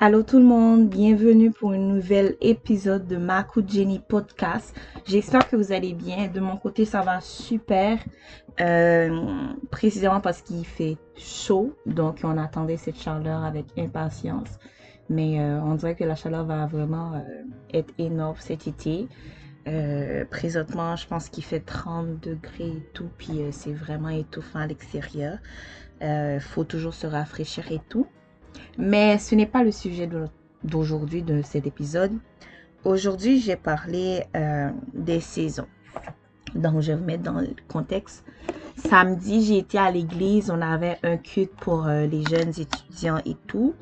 [0.00, 4.72] Allô tout le monde, bienvenue pour un nouvel épisode de Maku Jenny Podcast.
[5.04, 6.28] J'espère que vous allez bien.
[6.28, 7.98] De mon côté, ça va super.
[8.60, 14.60] Euh, précisément parce qu'il fait chaud, donc on attendait cette chaleur avec impatience.
[15.10, 17.42] Mais euh, on dirait que la chaleur va vraiment euh,
[17.74, 19.08] être énorme cet été.
[20.30, 25.38] présentement, je pense qu'il fait 30 degrés et tout, puis c'est vraiment étouffant à l'extérieur.
[26.00, 28.06] Il faut toujours se rafraîchir et tout.
[28.78, 30.08] Mais ce n'est pas le sujet
[30.62, 32.12] d'aujourd'hui, de, cet épisode.
[32.84, 35.66] Aujourd'hui, j'ai parlé euh, des saisons.
[36.54, 38.24] Donc, je vais remettre dans le contexte.
[38.76, 40.50] Samedi, j'ai été à l'église.
[40.50, 43.74] On avait un culte pour euh, les jeunes étudiants et tout,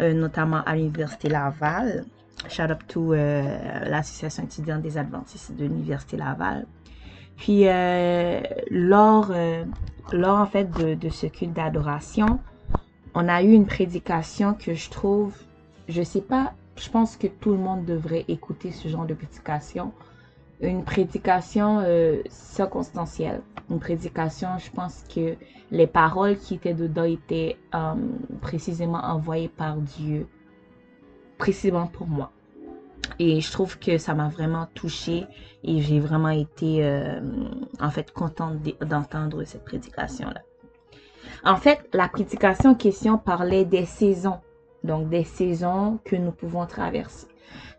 [0.00, 2.06] euh, notamment à l'Université Laval.
[2.48, 6.66] Shout out to l'Association étudiante des Adventistes de l'Université Laval.
[7.36, 7.64] Puis,
[8.70, 9.32] lors,
[10.12, 12.38] lors en fait de, de ce culte d'adoration,
[13.14, 15.34] on a eu une prédication que je trouve,
[15.88, 19.92] je sais pas, je pense que tout le monde devrait écouter ce genre de prédication.
[20.60, 23.42] Une prédication euh, circonstancielle.
[23.70, 25.36] Une prédication, je pense que
[25.70, 27.94] les paroles qui étaient dedans étaient euh,
[28.40, 30.26] précisément envoyées par Dieu,
[31.36, 32.32] précisément pour moi.
[33.18, 35.26] Et je trouve que ça m'a vraiment touchée
[35.64, 37.20] et j'ai vraiment été euh,
[37.80, 40.42] en fait contente d'entendre cette prédication-là.
[41.44, 44.38] En fait, la prédication en question parlait des saisons.
[44.84, 47.26] Donc, des saisons que nous pouvons traverser.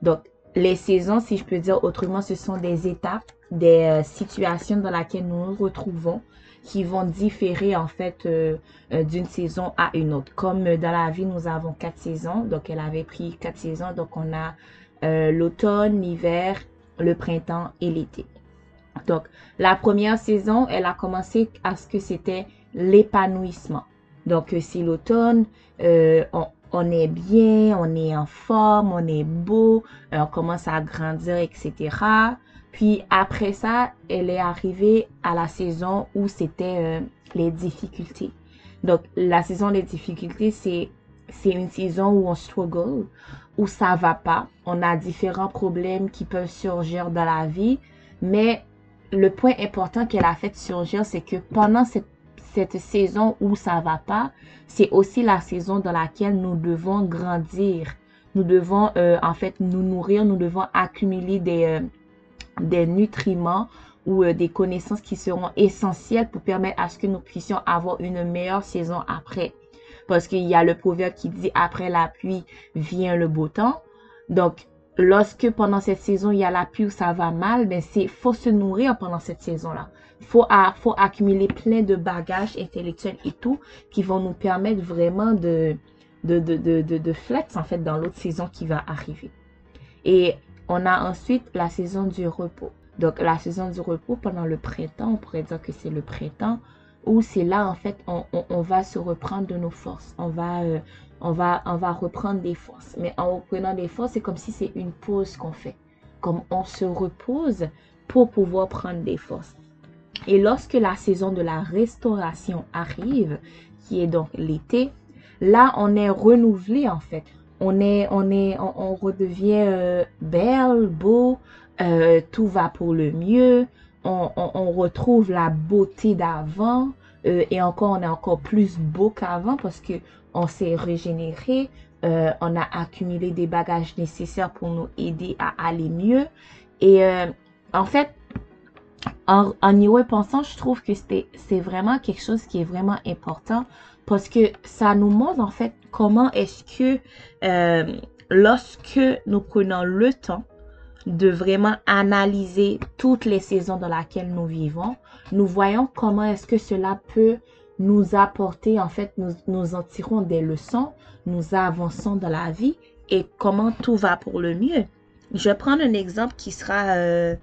[0.02, 0.20] Donc,
[0.56, 4.90] les saisons, si je peux dire autrement, ce sont des étapes, des euh, situations dans
[4.90, 6.22] lesquelles nous nous retrouvons
[6.64, 8.58] qui vont différer en fait euh,
[8.92, 10.34] euh, d'une saison à une autre.
[10.36, 12.44] Comme dans la vie, nous avons quatre saisons.
[12.44, 13.94] Donc, elle avait pris quatre saisons.
[13.95, 14.56] Donc, on a
[15.32, 16.60] l'automne, l'hiver,
[17.00, 18.26] le printemps et l'été.
[19.08, 19.23] Donc,
[19.58, 23.84] la première saison, elle a commencé à ce que c'était l'épanouissement.
[24.25, 25.45] Donc, euh, si l'automne,
[25.81, 26.23] euh,
[26.72, 31.38] on, est bien, on est en forme, on est beau, euh, on commence à grandir,
[31.38, 31.73] etc.
[32.72, 37.02] Puis après ça, elle est arrivée à la saison où c'était
[37.33, 38.32] les difficultés.
[38.83, 40.89] Donc, la saison des difficultés, c'est
[41.32, 43.05] c'est une saison où on struggle,
[43.58, 44.48] où ça va pas.
[44.65, 47.80] On a différents problèmes qui peuvent surgir dans la vie,
[48.21, 48.64] mais
[49.11, 52.08] le point important qu'elle a fait surgir, c'est que pendant cette
[52.54, 54.32] cette saison où ça va pas,
[54.67, 57.95] c'est aussi la saison dans laquelle nous devons grandir.
[58.36, 61.80] Nous devons euh, en fait nous nourrir, nous devons accumuler des, euh,
[62.61, 63.67] des nutriments
[64.05, 67.99] ou euh, des connaissances qui seront essentielles pour permettre à ce que nous puissions avoir
[67.99, 69.54] une meilleure saison après.
[70.08, 72.43] Parce qu'il y a le proverbe qui dit après la pluie
[72.76, 73.82] vient le beau temps.
[74.30, 74.67] Donc,
[74.98, 78.08] lorsque pendant cette saison, il y a la pluie où ça va mal, ben c'est
[78.08, 79.89] faut se nourrir pendant cette saison-là.
[80.22, 83.60] Faut, faut accumuler plein de bagages intellectuels et tout
[83.90, 85.78] qui vont nous permettre vraiment de,
[86.24, 89.32] de, flex en fait dans l'autre saison qui va arriver.
[90.06, 90.36] Et
[90.68, 92.72] on a ensuite la saison du repos.
[92.98, 96.60] Donc la saison du repos pendant le printemps, on pourrait dire que c'est le printemps,
[97.06, 100.16] où c'est là en fait on, va se reprendre de nos forces.
[100.20, 100.80] Euh,
[101.22, 102.96] on va, on va reprendre des forces.
[103.00, 105.76] Mais en reprenant des forces, c'est comme si c'est une pause qu'on fait.
[106.20, 107.68] Comme on se repose
[108.08, 109.56] pour pouvoir prendre des forces.
[110.28, 113.40] Et lorsque la saison de la restauration arrive,
[113.88, 114.92] qui est donc l'été,
[115.42, 117.24] là, on est renouvelé en fait.
[117.60, 121.40] On est, on est, on, redevient euh, belle, beau,
[121.82, 123.68] euh, tout va pour le mieux.
[124.04, 126.90] On, retrouve la beauté d'avant.
[127.26, 129.94] Euh, et encore, on est encore plus beau qu'avant parce que
[130.34, 131.69] on s'est régénéré,
[132.06, 136.25] euh, on a accumulé des bagages nécessaires pour nous aider à aller mieux.
[136.81, 137.04] Et
[137.74, 138.10] en fait,
[139.30, 143.66] en, y repensant, je trouve que c'est vraiment quelque chose qui est vraiment important
[144.06, 147.00] parce que ça nous montre en fait comment est-ce que
[148.30, 150.44] lorsque nous prenons le temps
[151.06, 154.95] de vraiment analyser toutes les saisons dans lesquelles nous vivons,
[155.31, 157.38] nous voyons comment est-ce que cela peut
[157.80, 160.92] nous apporter, en fait, nous, nous en tirons des leçons,
[161.25, 162.78] nous avançons dans la vie
[163.10, 164.86] et comment tout va pour le mieux.
[165.33, 167.36] Je vais prendre un exemple qui sera euh,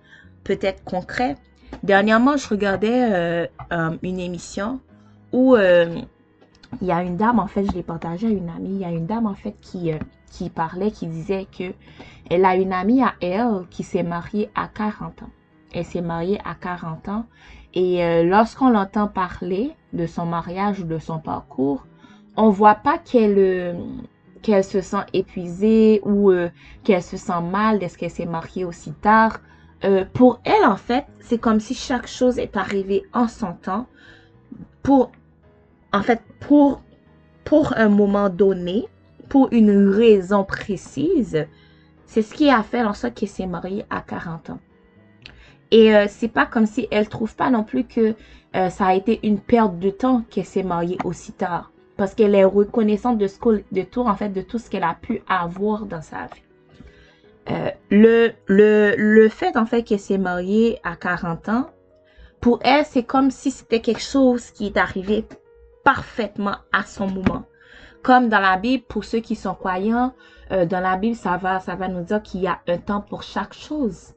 [0.44, 1.36] peut-être concret.
[1.82, 4.80] Dernièrement, je regardais euh, euh, une émission
[5.32, 8.78] où il y a une dame, en fait, je l'ai partagé à une amie, il
[8.78, 9.90] y a une dame, en fait, qui,
[10.30, 11.72] qui parlait, qui disait que
[12.30, 15.30] elle a une amie à elle qui s'est mariée à 40 ans.
[15.72, 17.26] Elle s'est mariée à 40 ans
[17.74, 21.86] et euh, lorsqu'on l'entend parler de son mariage ou de son parcours,
[22.36, 26.48] on voit pas qu'elle euh, se sent épuisée ou euh,
[26.84, 29.40] qu'elle se sent mal est-ce qu'elle s'est mariée aussi tard.
[30.12, 33.86] Pour elle, en fait, c'est comme si chaque chose est arrivée en son temps
[34.82, 35.10] pour,
[35.92, 36.82] en fait, pour,
[37.44, 38.86] pour un moment donné,
[39.28, 41.46] pour une raison précise,
[42.06, 44.60] c'est ce qui a fait en sorte qu'elle s'est mariée à 40 ans.
[45.70, 48.14] Et euh, c'est pas comme si elle trouve pas non plus que
[48.54, 51.72] euh, ça a été une perte de temps qu'elle s'est mariée aussi tard.
[51.96, 55.86] Parce qu'elle est reconnaissante de tout, en fait, de tout ce qu'elle a pu avoir
[55.86, 56.42] dans sa vie.
[57.50, 61.70] Euh, le, le, le fait, en fait, qu'elle s'est mariée à 40 ans,
[62.40, 65.24] pour elle, c'est comme si c'était quelque chose qui est arrivé
[65.84, 67.44] parfaitement à son moment.
[68.02, 70.12] Comme dans la Bible, pour ceux qui sont croyants,
[70.52, 73.00] euh, dans la Bible, ça va, ça va nous dire qu'il y a un temps
[73.00, 74.14] pour chaque chose.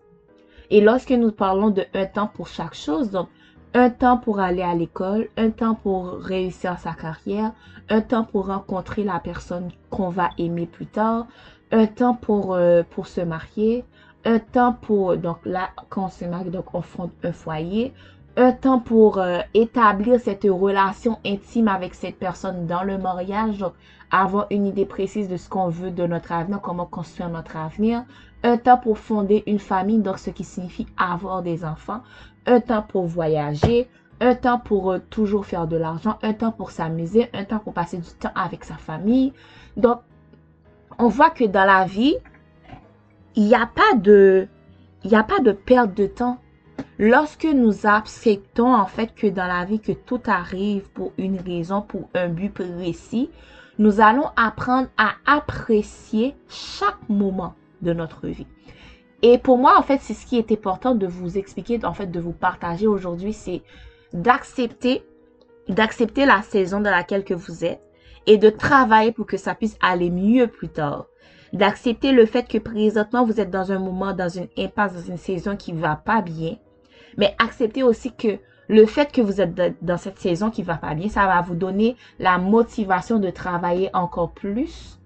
[0.70, 3.30] Et lorsque nous parlons de un temps pour chaque chose, donc
[3.74, 7.52] un temps pour aller à l'école, un temps pour réussir sa carrière,
[7.90, 11.28] un temps pour rencontrer la personne qu'on va aimer plus tard,
[11.72, 13.86] un temps pour, euh, pour se marier,
[14.26, 17.94] un temps pour, donc là, quand on se marie, donc on fonde un foyer,
[18.38, 23.74] un temps pour euh, établir cette relation intime avec cette personne dans le mariage, donc
[24.12, 28.04] avoir une idée précise de ce qu'on veut de notre avenir, comment construire notre avenir,
[28.44, 32.02] un temps pour fonder une famille, donc ce qui signifie avoir des enfants,
[32.46, 33.90] un temps pour voyager,
[34.22, 37.74] un temps pour euh, toujours faire de l'argent, un temps pour s'amuser, un temps pour
[37.74, 39.34] passer du temps avec sa famille.
[39.78, 40.00] Donc,
[41.00, 42.16] on voit que dans la vie,
[43.36, 44.48] il n'y a pas de,
[45.06, 45.24] il
[45.66, 46.38] perte de temps.
[46.98, 51.82] Lorsque nous acceptons en fait que dans la vie que tout arrive pour une raison,
[51.82, 53.30] pour un but précis,
[53.78, 58.48] nous allons apprendre à apprécier chaque moment de notre vie.
[59.22, 62.08] Et pour moi, en fait, c'est ce qui est important de vous expliquer, en fait,
[62.08, 63.62] de vous partager aujourd'hui, c'est
[64.12, 65.04] d'accepter,
[65.70, 67.82] d'accepter la saison dans laquelle que vous êtes
[68.30, 71.08] et de travailler pour que ça puisse aller mieux plus tard.
[71.52, 75.18] D'accepter le fait que présentement vous êtes dans un moment, dans une impasse, dans une
[75.18, 76.58] saison qui va pas bien.
[77.18, 78.38] Mais accepter aussi que
[78.68, 81.56] le fait que vous êtes dans cette saison qui va pas bien, ça va vous
[81.56, 85.00] donner la motivation de travailler encore plus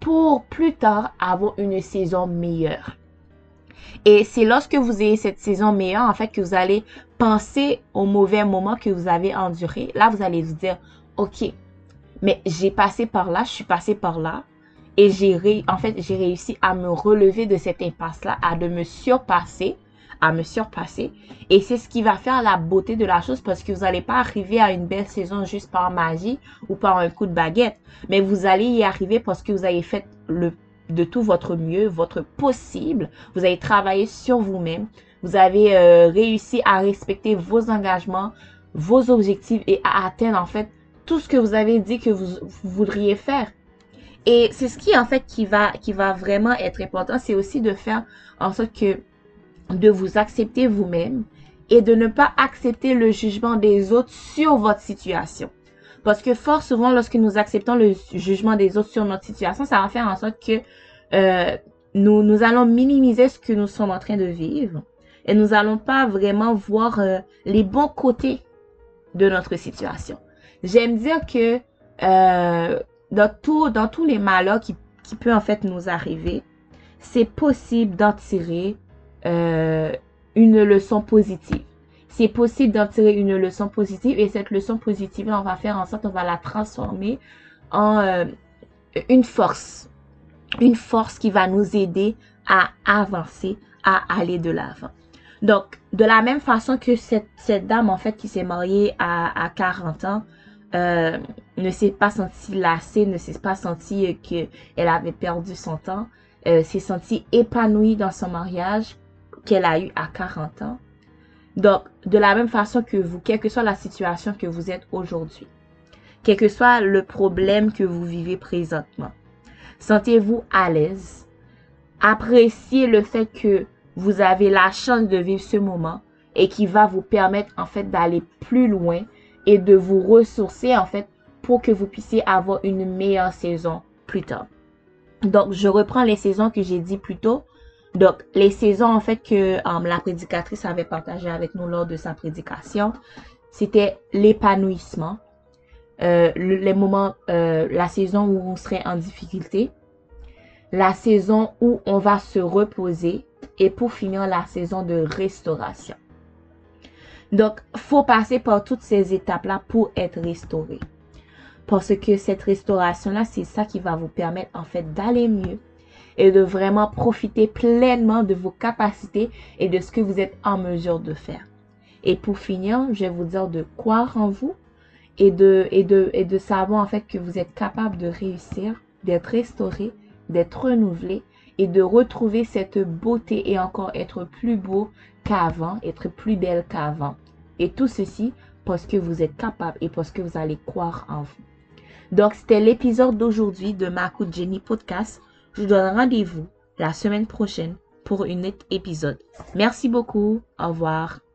[0.00, 2.96] pour plus tard avoir une saison meilleure.
[4.04, 6.82] Et c'est lorsque vous ayez cette saison meilleure, en fait, que vous allez
[7.16, 9.92] penser au mauvais moment que vous avez enduré.
[9.94, 10.78] Là, vous allez vous dire,
[11.16, 11.52] OK,
[12.22, 14.44] mais j'ai passé par là, je suis passé par là.
[14.96, 18.82] Et j'ai en fait, j'ai réussi à me relever de cette impasse-là, à de me
[18.82, 19.76] surpasser,
[20.22, 21.12] à me surpasser.
[21.50, 24.00] Et c'est ce qui va faire la beauté de la chose parce que vous n'allez
[24.00, 27.78] pas arriver à une belle saison juste par magie ou par un coup de baguette.
[28.08, 32.22] Mais vous allez y arriver parce que vous avez fait de tout votre mieux, votre
[32.22, 33.10] possible.
[33.34, 34.86] Vous avez travaillé sur vous-même.
[35.22, 38.32] Vous avez euh, réussi à respecter vos engagements,
[38.74, 40.70] vos objectifs et à atteindre en fait
[41.06, 42.26] tout ce que vous avez dit que vous,
[42.62, 43.50] voudriez faire.
[44.26, 45.72] Et c'est ce qui, en fait, qui va,
[46.12, 48.04] vraiment être important, c'est aussi de faire
[48.40, 48.98] en sorte que,
[49.70, 51.24] de vous accepter vous-même
[51.70, 55.50] et de ne pas accepter le jugement des autres sur votre situation.
[56.04, 59.82] Parce que fort souvent, lorsque nous acceptons le jugement des autres sur notre situation, ça
[59.82, 60.60] va faire en sorte que
[61.12, 61.56] euh,
[61.94, 64.82] nous, allons minimiser ce que nous sommes en train de vivre
[65.24, 68.42] et nous allons pas vraiment voir euh, les bons côtés
[69.14, 70.18] de notre situation.
[70.66, 71.60] J'aime dire que
[72.02, 72.80] euh,
[73.12, 74.74] dans, tout, dans tous les malheurs qui,
[75.04, 76.42] qui peuvent en fait nous arriver,
[76.98, 78.76] c'est possible d'en tirer
[79.26, 79.92] euh,
[80.34, 81.62] une leçon positive.
[82.08, 85.86] C'est possible d'en tirer une leçon positive et cette leçon positive, on va faire en
[85.86, 87.20] sorte, on va la transformer
[87.70, 88.24] en euh,
[89.08, 89.88] une force.
[90.60, 92.16] Une force qui va nous aider
[92.48, 94.90] à avancer, à aller de l'avant.
[95.42, 99.44] Donc, de la même façon que cette, cette dame, en fait, qui s'est mariée à,
[99.44, 100.22] à 40 ans,
[100.74, 101.18] euh,
[101.56, 106.08] ne s'est pas sentie lassée, ne s'est pas sentie euh, qu'elle avait perdu son temps,
[106.46, 108.96] euh, s'est sentie épanouie dans son mariage
[109.44, 110.78] qu'elle a eu à 40 ans.
[111.56, 114.86] Donc, de la même façon que vous, quelle que soit la situation que vous êtes
[114.92, 115.46] aujourd'hui,
[116.22, 119.12] quel que soit le problème que vous vivez présentement,
[119.78, 121.26] sentez-vous à l'aise.
[122.00, 126.02] Appréciez le fait que vous avez la chance de vivre ce moment
[126.34, 129.02] et qui va vous permettre en fait d'aller plus loin
[129.46, 131.08] et de vous ressourcer en fait
[131.42, 134.46] pour que vous puissiez avoir une meilleure saison plus tard.
[135.22, 137.44] Donc, je reprends les saisons que j'ai dit plus tôt.
[137.94, 141.96] Donc, les saisons en fait que euh, la prédicatrice avait partagé avec nous lors de
[141.96, 142.92] sa prédication,
[143.50, 145.18] c'était l'épanouissement,
[146.02, 149.70] euh, les moments, euh, la saison où on serait en difficulté,
[150.72, 153.24] la saison où on va se reposer
[153.58, 155.96] et pour finir la saison de restauration.
[157.32, 160.78] Donc, faut passer par toutes ces étapes-là pour être restauré.
[161.66, 165.58] Parce que cette restauration-là, c'est ça qui va vous permettre en fait d'aller mieux
[166.18, 170.58] et de vraiment profiter pleinement de vos capacités et de ce que vous êtes en
[170.58, 171.46] mesure de faire.
[172.04, 174.54] Et pour finir, je vais vous dire de croire en vous
[175.18, 178.80] et de, et de, et de savoir en fait que vous êtes capable de réussir
[179.04, 179.92] d'être restauré,
[180.28, 181.22] d'être renouvelé
[181.58, 184.90] et de retrouver cette beauté et encore être plus beau
[185.26, 187.16] qu'avant, être plus belle qu'avant.
[187.58, 188.32] Et tout ceci
[188.64, 191.42] parce que vous êtes capable et parce que vous allez croire en vous.
[192.12, 195.20] Donc, c'était l'épisode d'aujourd'hui de Makou Jenny Podcast.
[195.54, 196.46] Je vous donne rendez-vous
[196.78, 199.18] la semaine prochaine pour un autre épisode.
[199.54, 200.40] Merci beaucoup.
[200.58, 201.25] Au revoir.